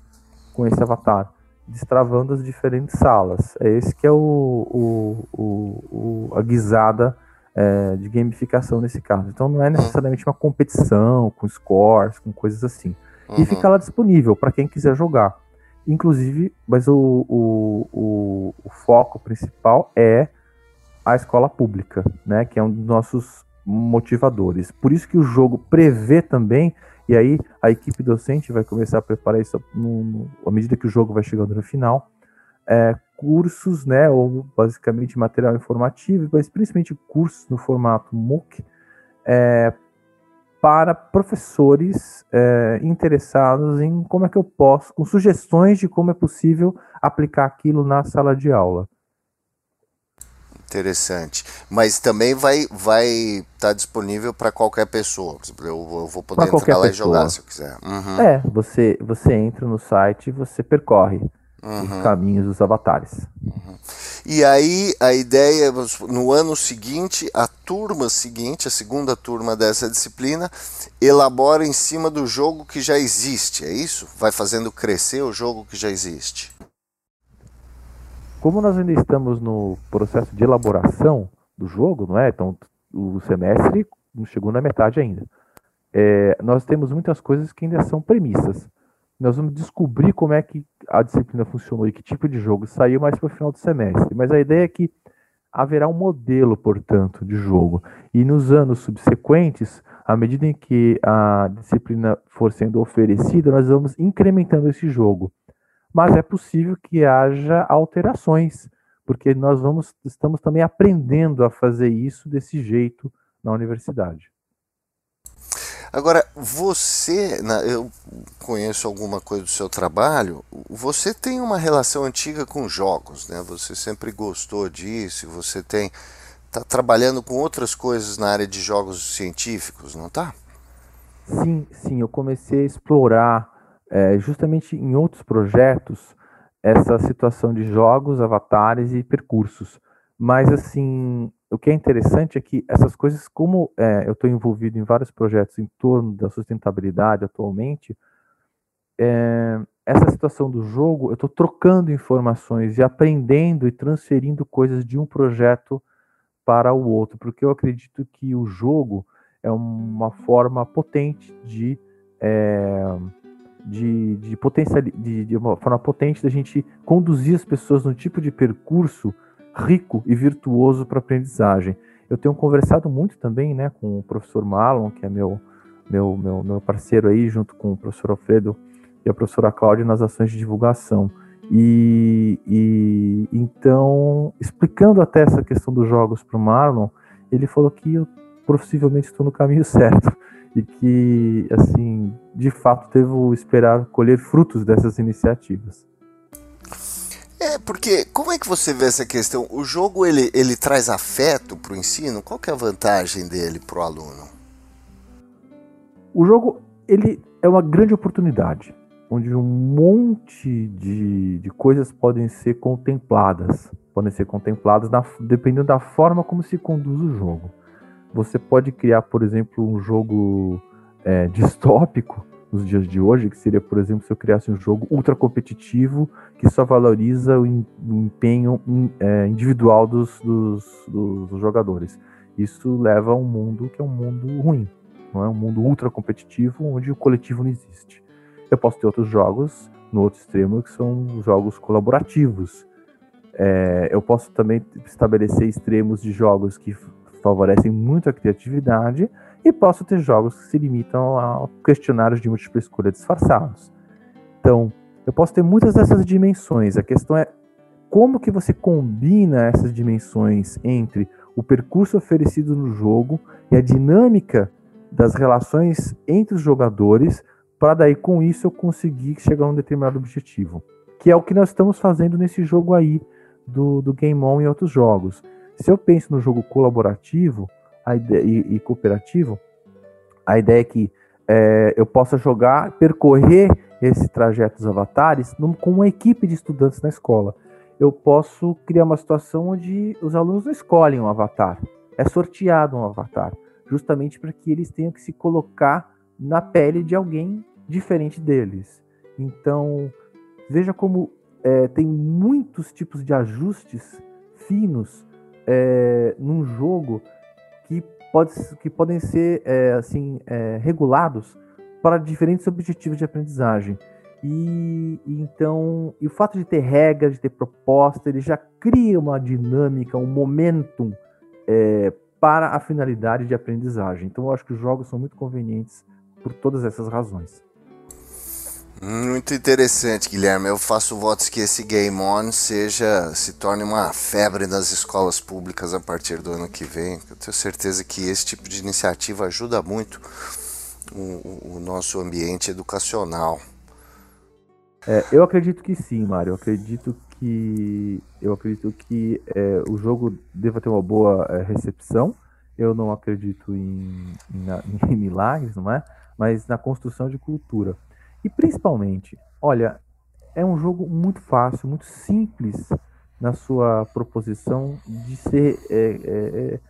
com 0.55 0.67
esse 0.67 0.83
avatar 0.83 1.34
destravando 1.67 2.35
as 2.35 2.45
diferentes 2.45 2.99
salas. 2.99 3.57
É 3.61 3.69
esse 3.69 3.95
que 3.95 4.07
é 4.07 4.11
o, 4.11 4.17
o, 4.17 5.29
o, 5.33 6.29
o 6.31 6.39
a 6.39 6.43
guisada 6.43 7.17
é, 7.55 7.97
de 7.97 8.09
gamificação 8.09 8.81
nesse 8.81 9.01
caso. 9.01 9.29
Então 9.29 9.49
não 9.49 9.63
é 9.63 9.71
necessariamente 9.71 10.27
uma 10.27 10.35
competição 10.35 11.31
com 11.37 11.49
scores, 11.49 12.19
com 12.19 12.33
coisas 12.33 12.65
assim. 12.65 12.95
Uhum. 13.29 13.37
E 13.41 13.47
fica 13.47 13.69
lá 13.69 13.79
disponível 13.79 14.37
para 14.37 14.53
quem 14.53 14.67
quiser 14.67 14.95
jogar. 14.95 15.37
Inclusive, 15.87 16.53
mas 16.67 16.89
o, 16.89 17.27
o, 17.29 17.89
o, 17.93 18.55
o, 18.65 18.71
foco 18.71 19.19
principal 19.19 19.93
é 19.95 20.29
a 21.05 21.15
escola 21.15 21.49
pública, 21.49 22.03
né, 22.25 22.47
que 22.47 22.59
é 22.59 22.63
um 22.63 22.71
dos 22.71 22.87
nossos 22.87 23.45
motivadores. 23.65 24.71
Por 24.71 24.93
isso 24.93 25.09
que 25.09 25.17
o 25.17 25.23
jogo 25.23 25.59
prevê 25.59 26.21
também, 26.21 26.75
e 27.09 27.17
aí 27.17 27.39
a 27.63 27.71
equipe 27.71 28.03
docente 28.03 28.53
vai 28.53 28.65
começar 28.65 28.99
a 28.99 29.03
preparar 29.03 29.41
isso 29.41 29.63
no, 29.75 30.05
no, 30.05 30.31
à 30.47 30.51
medida 30.51 30.77
que 30.77 30.87
o 30.87 30.91
jogo 30.91 31.15
vai 31.15 31.23
chegando 31.23 31.55
no 31.55 31.63
final, 31.63 32.11
é, 32.67 32.95
cursos, 33.17 33.87
né, 33.87 34.09
ou 34.09 34.47
basicamente 34.57 35.19
material 35.19 35.55
informativo, 35.55 36.29
mas 36.33 36.49
principalmente 36.49 36.95
cursos 37.09 37.49
no 37.49 37.57
formato 37.57 38.15
MOOC, 38.15 38.65
é, 39.25 39.73
para 40.61 40.95
professores 40.95 42.25
é, 42.33 42.81
interessados 42.83 43.83
em 43.83 44.03
como 44.05 44.25
é 44.25 44.29
que 44.31 44.39
eu 44.39 44.45
posso, 44.45 44.95
com 44.95 45.05
sugestões 45.05 45.79
de 45.79 45.89
como 45.89 46.11
é 46.11 46.15
possível 46.15 46.75
aplicar 47.03 47.45
aquilo 47.45 47.85
na 47.85 48.03
sala 48.03 48.35
de 48.35 48.51
aula. 48.51 48.89
Interessante. 50.79 51.45
Mas 51.71 51.99
também 51.99 52.35
vai 52.35 52.67
vai 52.71 53.07
estar 53.07 53.69
tá 53.69 53.73
disponível 53.73 54.35
para 54.35 54.51
qualquer 54.51 54.87
pessoa. 54.87 55.39
Eu, 55.61 55.67
eu 55.67 56.07
vou 56.07 56.23
poder 56.23 56.47
pra 56.47 56.59
entrar 56.59 56.77
lá 56.77 56.83
pessoa. 56.83 56.89
e 56.89 56.93
jogar 56.93 57.29
se 57.29 57.39
eu 57.39 57.45
quiser. 57.45 57.77
Uhum. 57.85 58.21
É, 58.21 58.43
você, 58.45 58.99
você 59.01 59.33
entra 59.33 59.67
no 59.67 59.79
site 59.79 60.29
e 60.29 60.33
você 60.33 60.63
percorre 60.63 61.21
uhum. 61.65 61.83
os 61.83 62.03
caminhos 62.03 62.47
dos 62.47 62.61
avatares. 62.61 63.27
Uhum. 63.43 63.75
E 64.27 64.45
aí 64.45 64.95
a 65.01 65.13
ideia, 65.13 65.73
no 66.09 66.33
ano 66.33 66.57
seguinte, 66.57 67.29
a 67.35 67.47
turma 67.47 68.09
seguinte, 68.09 68.69
a 68.69 68.71
segunda 68.71 69.15
turma 69.15 69.55
dessa 69.55 69.89
disciplina, 69.89 70.51
elabora 71.01 71.67
em 71.67 71.73
cima 71.73 72.11
do 72.11 72.27
jogo 72.27 72.65
que 72.65 72.81
já 72.81 72.99
existe, 72.99 73.65
é 73.65 73.73
isso? 73.73 74.09
Vai 74.19 74.33
fazendo 74.33 74.73
crescer 74.73 75.23
o 75.23 75.33
jogo 75.33 75.67
que 75.69 75.77
já 75.77 75.91
existe. 75.91 76.54
Como 78.45 78.61
nós 78.61 78.77
ainda 78.77 78.93
estamos 78.93 79.41
no 79.41 79.79
processo 79.91 80.37
de 80.37 80.45
elaboração 80.45 81.31
do 81.57 81.67
jogo, 81.67 82.07
não 82.07 82.19
é? 82.19 82.29
Então 82.29 82.55
o 82.93 83.19
semestre 83.21 83.87
não 84.15 84.27
chegou 84.27 84.53
na 84.53 84.61
metade 84.61 85.01
ainda. 85.01 85.25
É, 85.91 86.37
nós 86.43 86.63
temos 86.67 86.93
muitas 86.93 87.23
coisas 87.23 87.55
que 87.55 87.65
ainda 87.65 87.83
são 87.85 88.03
premissas. 88.03 88.69
Nós 89.19 89.39
vamos 89.39 89.55
descobrir 89.55 90.13
como 90.13 90.35
é 90.35 90.43
que 90.43 90.63
a 90.91 91.03
disciplina 91.03 91.47
funcionou 91.47 91.89
e 91.89 91.93
que 91.93 92.03
tipo 92.03 92.29
de 92.29 92.39
jogo 92.39 92.67
saiu 92.67 93.01
mais 93.01 93.19
para 93.19 93.29
o 93.29 93.31
final 93.31 93.51
do 93.51 93.57
semestre. 93.57 94.15
Mas 94.15 94.31
a 94.31 94.39
ideia 94.39 94.65
é 94.65 94.69
que 94.69 94.93
haverá 95.51 95.89
um 95.89 95.95
modelo, 95.95 96.55
portanto, 96.55 97.25
de 97.25 97.37
jogo. 97.37 97.83
E 98.13 98.27
nos 98.27 98.53
anos 98.53 98.81
subsequentes, 98.81 99.83
à 100.05 100.15
medida 100.19 100.45
em 100.45 100.53
que 100.53 101.01
a 101.03 101.49
disciplina 101.51 102.19
for 102.27 102.53
sendo 102.53 102.79
oferecida, 102.79 103.51
nós 103.51 103.71
vamos 103.71 103.99
incrementando 103.99 104.69
esse 104.69 104.87
jogo. 104.87 105.33
Mas 105.95 106.17
é 106.17 106.23
possível 106.23 106.77
que 106.83 107.05
haja 107.05 107.65
alterações, 107.69 108.69
porque 109.07 109.33
nós 109.33 109.61
vamos, 109.61 109.95
estamos 110.05 110.41
também 110.41 110.61
aprendendo 110.61 111.45
a 111.45 111.51
fazer 111.51 111.89
isso 111.89 112.29
desse 112.29 112.61
jeito 112.61 113.13
na 113.45 113.53
universidade. 113.53 114.29
Agora, 115.93 116.27
você, 116.35 117.41
eu 117.65 117.89
conheço 118.45 118.89
alguma 118.89 119.21
coisa 119.21 119.45
do 119.45 119.49
seu 119.49 119.69
trabalho, 119.69 120.45
você 120.69 121.15
tem 121.15 121.41
uma 121.41 121.57
relação 121.57 122.03
antiga 122.03 122.45
com 122.45 122.69
jogos, 122.69 123.29
né? 123.29 123.41
Você 123.47 123.77
sempre 123.77 124.11
gostou 124.11 124.69
disso, 124.69 125.29
você 125.29 125.63
tem 125.63 125.93
tá 126.51 126.65
trabalhando 126.65 127.23
com 127.23 127.35
outras 127.35 127.77
coisas 127.77 128.19
na 128.19 128.29
área 128.29 128.47
de 128.47 128.61
jogos 128.61 129.15
científicos, 129.15 129.95
não 129.95 130.09
tá? 130.09 130.35
Sim, 131.27 131.67
sim, 131.71 132.01
eu 132.01 132.09
comecei 132.09 132.63
a 132.63 132.67
explorar 132.67 133.54
é, 133.95 134.19
justamente 134.19 134.77
em 134.77 134.97
outros 134.97 135.23
projetos 135.23 136.17
essa 136.61 136.99
situação 136.99 137.55
de 137.55 137.63
jogos, 137.63 138.21
avatares 138.21 138.93
e 138.93 139.05
percursos. 139.05 139.81
Mas 140.19 140.51
assim, 140.51 141.31
o 141.49 141.57
que 141.57 141.71
é 141.71 141.73
interessante 141.73 142.37
é 142.37 142.41
que 142.41 142.65
essas 142.69 142.97
coisas, 142.97 143.29
como 143.29 143.71
é, 143.77 144.09
eu 144.09 144.13
estou 144.13 144.29
envolvido 144.29 144.79
em 144.79 144.83
vários 144.83 145.13
projetos 145.13 145.59
em 145.61 145.71
torno 145.79 146.13
da 146.17 146.29
sustentabilidade 146.29 147.25
atualmente, 147.25 147.97
é, 148.99 149.61
essa 149.87 150.11
situação 150.11 150.51
do 150.51 150.63
jogo, 150.63 151.11
eu 151.11 151.15
estou 151.15 151.29
trocando 151.29 151.93
informações 151.93 152.79
e 152.79 152.83
aprendendo 152.83 153.69
e 153.69 153.73
transferindo 153.73 154.45
coisas 154.45 154.85
de 154.85 154.99
um 154.99 155.07
projeto 155.07 155.81
para 156.45 156.73
o 156.73 156.89
outro, 156.89 157.17
porque 157.17 157.45
eu 157.45 157.51
acredito 157.51 158.05
que 158.13 158.35
o 158.35 158.45
jogo 158.45 159.07
é 159.43 159.51
uma 159.51 160.11
forma 160.11 160.65
potente 160.67 161.33
de, 161.45 161.79
é, 162.21 162.99
de, 163.65 164.17
de, 164.17 164.37
potencial, 164.37 164.83
de, 164.83 165.25
de 165.25 165.37
uma 165.37 165.57
forma 165.57 165.79
potente 165.79 166.23
da 166.23 166.29
gente 166.29 166.65
conduzir 166.85 167.35
as 167.35 167.45
pessoas 167.45 167.85
no 167.85 167.95
tipo 167.95 168.21
de 168.21 168.31
percurso 168.31 169.15
rico 169.57 170.03
e 170.07 170.15
virtuoso 170.15 170.85
para 170.85 170.99
aprendizagem. 170.99 171.77
Eu 172.09 172.19
tenho 172.19 172.35
conversado 172.35 172.89
muito 172.89 173.17
também 173.19 173.55
né, 173.55 173.71
com 173.81 173.99
o 173.99 174.03
professor 174.03 174.45
Marlon, 174.45 174.91
que 174.91 175.07
é 175.07 175.09
meu, 175.09 175.41
meu, 175.89 176.17
meu, 176.17 176.43
meu 176.43 176.61
parceiro 176.61 177.09
aí, 177.09 177.29
junto 177.29 177.55
com 177.55 177.73
o 177.73 177.77
professor 177.77 178.11
Alfredo 178.11 178.57
e 179.05 179.11
a 179.11 179.15
professora 179.15 179.51
Cláudia 179.51 179.85
nas 179.85 180.03
ações 180.03 180.31
de 180.31 180.39
divulgação. 180.39 181.11
E, 181.51 182.39
e 182.47 183.29
então, 183.33 184.33
explicando 184.41 185.01
até 185.01 185.23
essa 185.23 185.43
questão 185.43 185.73
dos 185.73 185.89
jogos 185.89 186.23
para 186.23 186.37
o 186.37 186.41
Marlon, 186.41 186.89
ele 187.31 187.47
falou 187.47 187.71
que 187.71 187.95
eu 187.95 188.07
possivelmente 188.47 189.09
estou 189.09 189.25
no 189.25 189.33
caminho 189.33 189.65
certo 189.65 190.15
e 190.55 190.63
que, 190.63 191.47
assim, 191.51 191.94
de 192.35 192.51
fato, 192.51 192.89
devo 192.93 193.33
esperar 193.33 193.87
colher 193.87 194.19
frutos 194.19 194.65
dessas 194.65 194.99
iniciativas. 194.99 195.87
É, 197.41 197.59
porque 197.59 198.07
como 198.07 198.33
é 198.33 198.39
que 198.39 198.49
você 198.49 198.73
vê 198.73 198.87
essa 198.87 199.05
questão? 199.05 199.47
O 199.51 199.65
jogo 199.65 200.07
ele, 200.07 200.31
ele 200.33 200.57
traz 200.57 200.89
afeto 200.89 201.57
para 201.57 201.75
o 201.75 201.77
ensino? 201.77 202.23
Qual 202.23 202.39
que 202.39 202.49
é 202.49 202.53
a 202.53 202.57
vantagem 202.57 203.29
dele 203.29 203.61
para 203.61 203.79
o 203.79 203.83
aluno? 203.83 204.25
O 206.15 206.25
jogo 206.25 206.63
ele 206.89 207.23
é 207.43 207.49
uma 207.49 207.61
grande 207.61 207.93
oportunidade, 207.93 208.75
onde 209.11 209.35
um 209.35 209.43
monte 209.43 210.69
de, 210.69 211.39
de 211.39 211.51
coisas 211.51 211.93
podem 211.93 212.29
ser 212.29 212.55
contempladas, 212.55 213.71
podem 213.93 214.11
ser 214.11 214.25
contempladas 214.25 214.89
na, 214.89 215.05
dependendo 215.21 215.67
da 215.67 215.79
forma 215.79 216.25
como 216.25 216.43
se 216.43 216.57
conduz 216.57 217.01
o 217.01 217.15
jogo. 217.15 217.51
Você 218.15 218.39
pode 218.39 218.73
criar, 218.73 219.03
por 219.03 219.23
exemplo, 219.23 219.69
um 219.69 219.81
jogo 219.81 220.63
é, 221.05 221.29
distópico 221.29 222.27
nos 222.55 222.67
dias 222.67 222.87
de 222.87 223.01
hoje, 223.01 223.29
que 223.29 223.37
seria, 223.37 223.61
por 223.61 223.79
exemplo, 223.79 224.07
se 224.07 224.13
eu 224.13 224.17
criasse 224.17 224.49
um 224.49 224.57
jogo 224.57 224.87
ultra 224.89 225.17
competitivo 225.17 226.09
que 226.39 226.49
só 226.49 226.65
valoriza 226.65 227.39
o, 227.39 227.45
empenho 227.47 228.61
é, 229.01 229.27
individual 229.27 229.89
dos, 229.89 230.21
dos, 230.21 230.85
dos, 230.87 231.41
jogadores. 231.41 231.99
Isso 232.39 232.81
leva 232.81 233.11
a 233.11 233.15
um 233.15 233.25
mundo 233.25 233.69
que 233.69 233.81
é 233.81 233.85
um 233.85 233.89
mundo 233.89 234.41
ruim, 234.41 234.69
não 235.13 235.25
é 235.25 235.29
um 235.29 235.35
mundo 235.35 235.61
ultra 235.61 235.91
competitivo 235.91 236.65
onde 236.65 236.93
o 236.93 236.97
coletivo 236.97 237.43
não 237.43 237.51
existe. 237.51 238.03
Eu 238.49 238.57
posso 238.57 238.79
ter 238.79 238.87
outros 238.87 239.09
jogos 239.09 239.69
no 239.93 240.03
outro 240.03 240.21
extremo 240.21 240.63
que 240.63 240.71
são 240.71 241.23
jogos 241.23 241.59
colaborativos. 241.59 242.65
É, 243.33 243.89
eu 243.91 244.01
posso 244.01 244.31
também 244.31 244.65
estabelecer 244.87 245.49
extremos 245.49 246.01
de 246.01 246.13
jogos 246.13 246.57
que 246.57 246.73
favorecem 247.21 247.71
muito 247.71 248.09
a 248.09 248.13
criatividade 248.13 249.11
e 249.45 249.53
posso 249.53 249.85
ter 249.85 249.99
jogos 249.99 250.35
que 250.35 250.51
se 250.51 250.59
limitam 250.59 251.19
a 251.19 251.49
questionários 251.65 252.21
de 252.21 252.29
múltipla 252.29 252.59
escolha 252.59 252.91
disfarçados. 252.91 253.71
Então, 254.41 254.73
eu 255.07 255.13
posso 255.13 255.35
ter 255.35 255.43
muitas 255.43 255.75
dessas 255.75 256.05
dimensões. 256.05 256.77
A 256.77 256.83
questão 256.83 257.17
é 257.17 257.27
como 257.91 258.19
que 258.19 258.31
você 258.31 258.53
combina 258.53 259.45
essas 259.45 259.73
dimensões 259.73 260.59
entre 260.65 261.09
o 261.37 261.43
percurso 261.43 261.97
oferecido 261.99 262.57
no 262.57 262.73
jogo 262.73 263.21
e 263.51 263.57
a 263.57 263.61
dinâmica 263.61 264.51
das 264.91 265.15
relações 265.15 265.95
entre 266.09 266.35
os 266.35 266.41
jogadores 266.41 267.23
para 267.59 267.75
daí 267.75 267.95
com 267.95 268.23
isso 268.23 268.47
eu 268.47 268.51
conseguir 268.51 269.21
chegar 269.21 269.47
a 269.47 269.51
um 269.51 269.55
determinado 269.55 269.99
objetivo. 269.99 270.63
Que 270.99 271.11
é 271.11 271.17
o 271.17 271.23
que 271.23 271.35
nós 271.35 271.51
estamos 271.51 271.79
fazendo 271.79 272.17
nesse 272.17 272.45
jogo 272.45 272.75
aí 272.75 273.01
do, 273.47 273.83
do 273.83 273.93
Game 273.93 274.23
On 274.23 274.41
e 274.41 274.47
outros 274.47 274.71
jogos. 274.71 275.23
Se 275.57 275.71
eu 275.71 275.79
penso 275.79 276.13
no 276.13 276.21
jogo 276.21 276.43
colaborativo, 276.43 277.49
ideia, 277.93 278.23
e, 278.23 278.57
e 278.57 278.61
cooperativo, 278.61 279.39
a 280.27 280.39
ideia 280.39 280.61
é 280.61 280.65
que 280.65 280.91
é, 281.27 281.75
eu 281.77 281.87
possa 281.87 282.17
jogar, 282.17 282.73
percorrer 282.73 283.51
esse 283.81 284.09
trajeto 284.09 284.57
dos 284.57 284.67
avatares 284.67 285.35
num, 285.39 285.53
com 285.53 285.71
uma 285.71 285.89
equipe 285.89 286.27
de 286.27 286.35
estudantes 286.35 286.81
na 286.81 286.89
escola. 286.89 287.35
Eu 287.79 287.91
posso 287.91 288.55
criar 288.67 288.85
uma 288.85 288.97
situação 288.97 289.49
onde 289.49 289.97
os 290.01 290.15
alunos 290.15 290.45
não 290.45 290.53
escolhem 290.53 291.01
um 291.01 291.09
avatar, 291.09 291.61
é 291.99 292.05
sorteado 292.09 292.77
um 292.77 292.85
avatar, 292.85 293.33
justamente 293.67 294.21
para 294.21 294.33
que 294.33 294.51
eles 294.51 294.71
tenham 294.71 294.93
que 294.93 295.01
se 295.01 295.13
colocar 295.13 295.95
na 296.19 296.41
pele 296.41 296.83
de 296.83 296.95
alguém 296.95 297.45
diferente 297.69 298.21
deles. 298.21 298.83
Então, 299.19 299.93
veja 300.49 300.73
como 300.73 301.11
é, 301.43 301.69
tem 301.69 301.87
muitos 301.87 302.73
tipos 302.73 303.05
de 303.05 303.13
ajustes 303.13 304.01
finos 304.37 305.05
é, 305.47 306.15
num 306.19 306.45
jogo 306.45 307.03
pode, 308.15 308.33
que 308.59 308.71
podem 308.71 309.01
ser 309.01 309.43
é, 309.45 309.73
assim 309.73 310.21
é, 310.25 310.57
regulados 310.63 311.37
para 311.83 311.99
diferentes 311.99 312.47
objetivos 312.47 312.97
de 312.97 313.05
aprendizagem. 313.05 313.77
E, 314.23 315.01
e, 315.05 315.21
então, 315.21 315.93
e 316.01 316.07
o 316.07 316.11
fato 316.11 316.39
de 316.39 316.45
ter 316.45 316.61
regras, 316.61 317.15
de 317.15 317.21
ter 317.21 317.31
proposta, 317.31 318.09
ele 318.09 318.21
já 318.21 318.37
cria 318.37 319.01
uma 319.01 319.19
dinâmica, 319.19 319.99
um 319.99 320.07
momentum 320.07 320.93
é, 321.45 321.93
para 322.21 322.51
a 322.51 322.61
finalidade 322.61 323.27
de 323.27 323.35
aprendizagem. 323.35 324.07
Então, 324.07 324.27
eu 324.27 324.33
acho 324.33 324.45
que 324.47 324.53
os 324.53 324.61
jogos 324.61 324.87
são 324.87 324.97
muito 324.97 325.17
convenientes 325.17 325.85
por 326.23 326.33
todas 326.33 326.65
essas 326.65 326.87
razões. 326.87 327.43
Muito 328.83 329.33
interessante, 329.33 330.11
Guilherme. 330.11 330.49
Eu 330.49 330.59
faço 330.59 330.97
votos 330.97 331.29
que 331.29 331.41
esse 331.41 331.63
Game 331.63 331.99
On 332.01 332.31
seja 332.31 333.15
se 333.15 333.33
torne 333.35 333.63
uma 333.63 333.93
febre 333.93 334.47
nas 334.47 334.73
escolas 334.73 335.21
públicas 335.21 335.73
a 335.73 335.81
partir 335.81 336.21
do 336.21 336.33
ano 336.33 336.49
que 336.49 336.65
vem. 336.65 336.99
Eu 337.09 337.17
tenho 337.17 337.33
certeza 337.33 337.85
que 337.85 338.09
esse 338.09 338.27
tipo 338.27 338.49
de 338.49 338.61
iniciativa 338.61 339.27
ajuda 339.27 339.63
muito 339.63 340.01
o, 340.93 341.57
o 341.57 341.61
nosso 341.61 342.01
ambiente 342.01 342.51
educacional. 342.51 343.41
É, 344.87 345.05
eu 345.13 345.23
acredito 345.23 345.63
que 345.63 345.75
sim, 345.75 346.05
Mário. 346.05 346.33
Eu 346.33 346.35
acredito 346.35 346.95
que 347.19 348.03
eu 348.21 348.33
acredito 348.33 348.73
que 348.73 349.21
é, 349.35 349.63
o 349.69 349.77
jogo 349.79 350.19
deva 350.33 350.61
ter 350.61 350.69
uma 350.69 350.83
boa 350.83 351.27
é, 351.31 351.43
recepção. 351.43 352.15
Eu 352.57 352.75
não 352.75 352.93
acredito 352.93 353.55
em, 353.55 354.13
em, 354.33 354.93
em, 354.93 354.97
milagres, 354.97 355.57
não 355.57 355.71
é? 355.71 355.83
Mas 356.19 356.47
na 356.47 356.59
construção 356.59 357.09
de 357.09 357.19
cultura. 357.19 357.77
E 358.25 358.31
principalmente, 358.31 359.19
olha, 359.41 359.79
é 360.35 360.45
um 360.45 360.57
jogo 360.57 360.87
muito 360.89 361.21
fácil, 361.21 361.69
muito 361.69 361.85
simples 361.85 362.69
na 363.21 363.33
sua 363.33 363.87
proposição 363.93 364.79
de 364.87 365.15
ser 365.17 365.59
é, 365.71 365.77
é, 365.77 366.55
é 366.55 366.61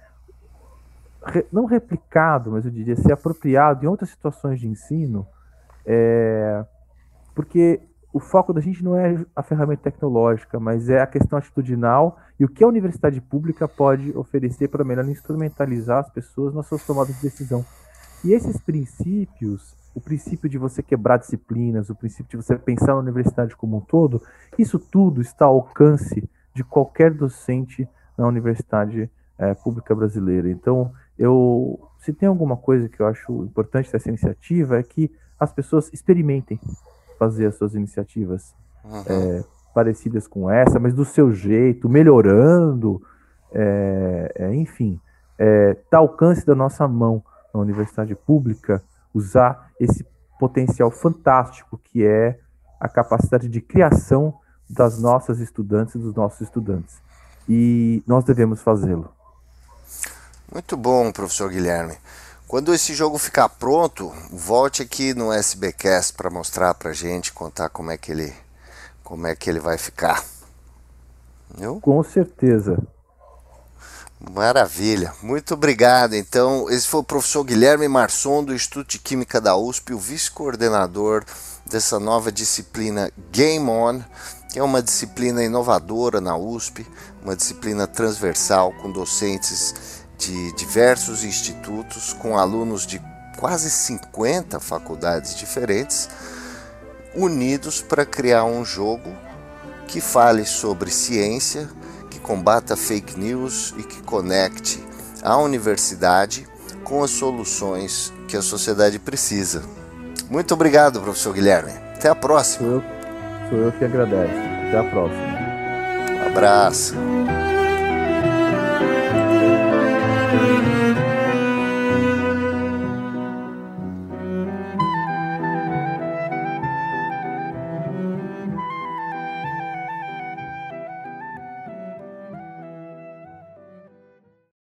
re, 1.26 1.46
não 1.52 1.64
replicado, 1.64 2.50
mas 2.50 2.64
eu 2.64 2.70
diria 2.70 2.96
ser 2.96 3.12
apropriado 3.12 3.84
em 3.84 3.88
outras 3.88 4.10
situações 4.10 4.60
de 4.60 4.68
ensino, 4.68 5.26
é, 5.86 6.64
porque 7.34 7.80
o 8.12 8.20
foco 8.20 8.52
da 8.52 8.60
gente 8.60 8.84
não 8.84 8.96
é 8.96 9.24
a 9.34 9.42
ferramenta 9.42 9.90
tecnológica, 9.90 10.60
mas 10.60 10.88
é 10.88 11.00
a 11.00 11.06
questão 11.06 11.38
atitudinal 11.38 12.18
e 12.38 12.44
o 12.44 12.48
que 12.48 12.62
a 12.62 12.68
universidade 12.68 13.20
pública 13.20 13.66
pode 13.66 14.16
oferecer 14.16 14.68
para 14.68 14.84
melhor 14.84 15.08
instrumentalizar 15.08 15.98
as 15.98 16.10
pessoas 16.10 16.54
nas 16.54 16.66
suas 16.66 16.86
tomadas 16.86 17.16
de 17.16 17.22
decisão. 17.22 17.64
E 18.24 18.32
esses 18.32 18.56
princípios, 18.58 19.74
o 19.94 20.00
princípio 20.00 20.48
de 20.48 20.58
você 20.58 20.82
quebrar 20.82 21.18
disciplinas, 21.18 21.88
o 21.88 21.94
princípio 21.94 22.38
de 22.38 22.44
você 22.44 22.58
pensar 22.58 22.88
na 22.88 22.96
universidade 22.96 23.54
como 23.56 23.76
um 23.76 23.80
todo, 23.80 24.20
isso 24.58 24.78
tudo 24.78 25.20
está 25.20 25.44
ao 25.44 25.54
alcance 25.54 26.28
de 26.52 26.64
qualquer 26.64 27.12
docente 27.12 27.88
na 28.18 28.26
universidade 28.26 29.08
é, 29.38 29.54
pública 29.54 29.94
brasileira. 29.94 30.50
Então, 30.50 30.92
eu, 31.18 31.80
se 31.98 32.12
tem 32.12 32.28
alguma 32.28 32.56
coisa 32.56 32.88
que 32.88 33.00
eu 33.00 33.06
acho 33.06 33.44
importante 33.44 33.90
dessa 33.90 34.08
iniciativa 34.08 34.78
é 34.78 34.82
que 34.82 35.10
as 35.38 35.52
pessoas 35.52 35.90
experimentem 35.92 36.58
fazer 37.18 37.46
as 37.46 37.56
suas 37.56 37.74
iniciativas 37.74 38.54
uhum. 38.84 39.02
é, 39.06 39.44
parecidas 39.72 40.26
com 40.26 40.50
essa, 40.50 40.78
mas 40.80 40.94
do 40.94 41.04
seu 41.04 41.32
jeito, 41.32 41.88
melhorando, 41.88 43.00
é, 43.52 44.32
é, 44.34 44.54
enfim, 44.54 45.00
está 45.38 45.98
ao 45.98 46.04
alcance 46.04 46.46
da 46.46 46.54
nossa 46.54 46.86
mão 46.86 47.22
na 47.52 47.60
universidade 47.60 48.14
pública 48.14 48.82
usar 49.14 49.70
esse 49.78 50.04
potencial 50.38 50.90
fantástico 50.90 51.78
que 51.78 52.04
é 52.04 52.38
a 52.80 52.88
capacidade 52.88 53.48
de 53.48 53.60
criação 53.60 54.34
das 54.68 54.98
nossas 54.98 55.38
estudantes 55.38 55.94
e 55.94 55.98
dos 55.98 56.14
nossos 56.14 56.40
estudantes. 56.40 56.96
E 57.48 58.02
nós 58.06 58.24
devemos 58.24 58.60
fazê-lo. 58.60 59.10
Muito 60.52 60.76
bom, 60.76 61.10
professor 61.12 61.50
Guilherme. 61.50 61.96
Quando 62.46 62.74
esse 62.74 62.94
jogo 62.94 63.18
ficar 63.18 63.48
pronto, 63.48 64.12
volte 64.30 64.82
aqui 64.82 65.14
no 65.14 65.32
SBcast 65.32 66.12
para 66.14 66.30
mostrar 66.30 66.74
para 66.74 66.92
gente, 66.92 67.32
contar 67.32 67.68
como 67.68 67.90
é 67.90 67.96
que 67.96 68.12
ele, 68.12 68.32
como 69.02 69.26
é 69.26 69.34
que 69.34 69.48
ele 69.48 69.60
vai 69.60 69.78
ficar. 69.78 70.22
Viu? 71.56 71.80
Com 71.80 72.02
certeza. 72.02 72.78
Maravilha, 74.32 75.12
muito 75.22 75.54
obrigado. 75.54 76.14
Então, 76.14 76.68
esse 76.70 76.86
foi 76.86 77.00
o 77.00 77.04
professor 77.04 77.44
Guilherme 77.44 77.86
Marçom, 77.88 78.42
do 78.42 78.54
Instituto 78.54 78.90
de 78.90 78.98
Química 78.98 79.40
da 79.40 79.56
USP, 79.56 79.92
o 79.92 79.98
vice-coordenador 79.98 81.24
dessa 81.66 81.98
nova 82.00 82.32
disciplina 82.32 83.10
Game 83.30 83.68
On, 83.68 84.00
que 84.52 84.58
é 84.58 84.62
uma 84.62 84.82
disciplina 84.82 85.42
inovadora 85.42 86.20
na 86.20 86.36
USP, 86.36 86.86
uma 87.22 87.36
disciplina 87.36 87.86
transversal 87.86 88.72
com 88.74 88.90
docentes 88.90 90.04
de 90.18 90.52
diversos 90.52 91.24
institutos, 91.24 92.12
com 92.12 92.38
alunos 92.38 92.86
de 92.86 93.00
quase 93.36 93.70
50 93.70 94.58
faculdades 94.60 95.36
diferentes, 95.36 96.08
unidos 97.14 97.82
para 97.82 98.06
criar 98.06 98.44
um 98.44 98.64
jogo 98.64 99.10
que 99.86 100.00
fale 100.00 100.44
sobre 100.44 100.90
ciência, 100.90 101.68
que 102.14 102.20
combata 102.20 102.76
fake 102.76 103.18
news 103.18 103.74
e 103.76 103.82
que 103.82 104.00
conecte 104.02 104.82
a 105.20 105.36
universidade 105.36 106.46
com 106.84 107.02
as 107.02 107.10
soluções 107.10 108.12
que 108.28 108.36
a 108.36 108.42
sociedade 108.42 109.00
precisa. 109.00 109.62
Muito 110.30 110.54
obrigado, 110.54 111.00
professor 111.00 111.34
Guilherme. 111.34 111.72
Até 111.94 112.08
a 112.08 112.14
próxima. 112.14 112.68
Sou 112.68 112.76
eu, 112.76 112.84
sou 113.50 113.58
eu 113.58 113.72
que 113.72 113.84
agradeço. 113.84 114.34
Até 114.68 114.78
a 114.78 114.84
próxima. 114.84 115.24
Um 116.22 116.26
abraço. 116.28 116.94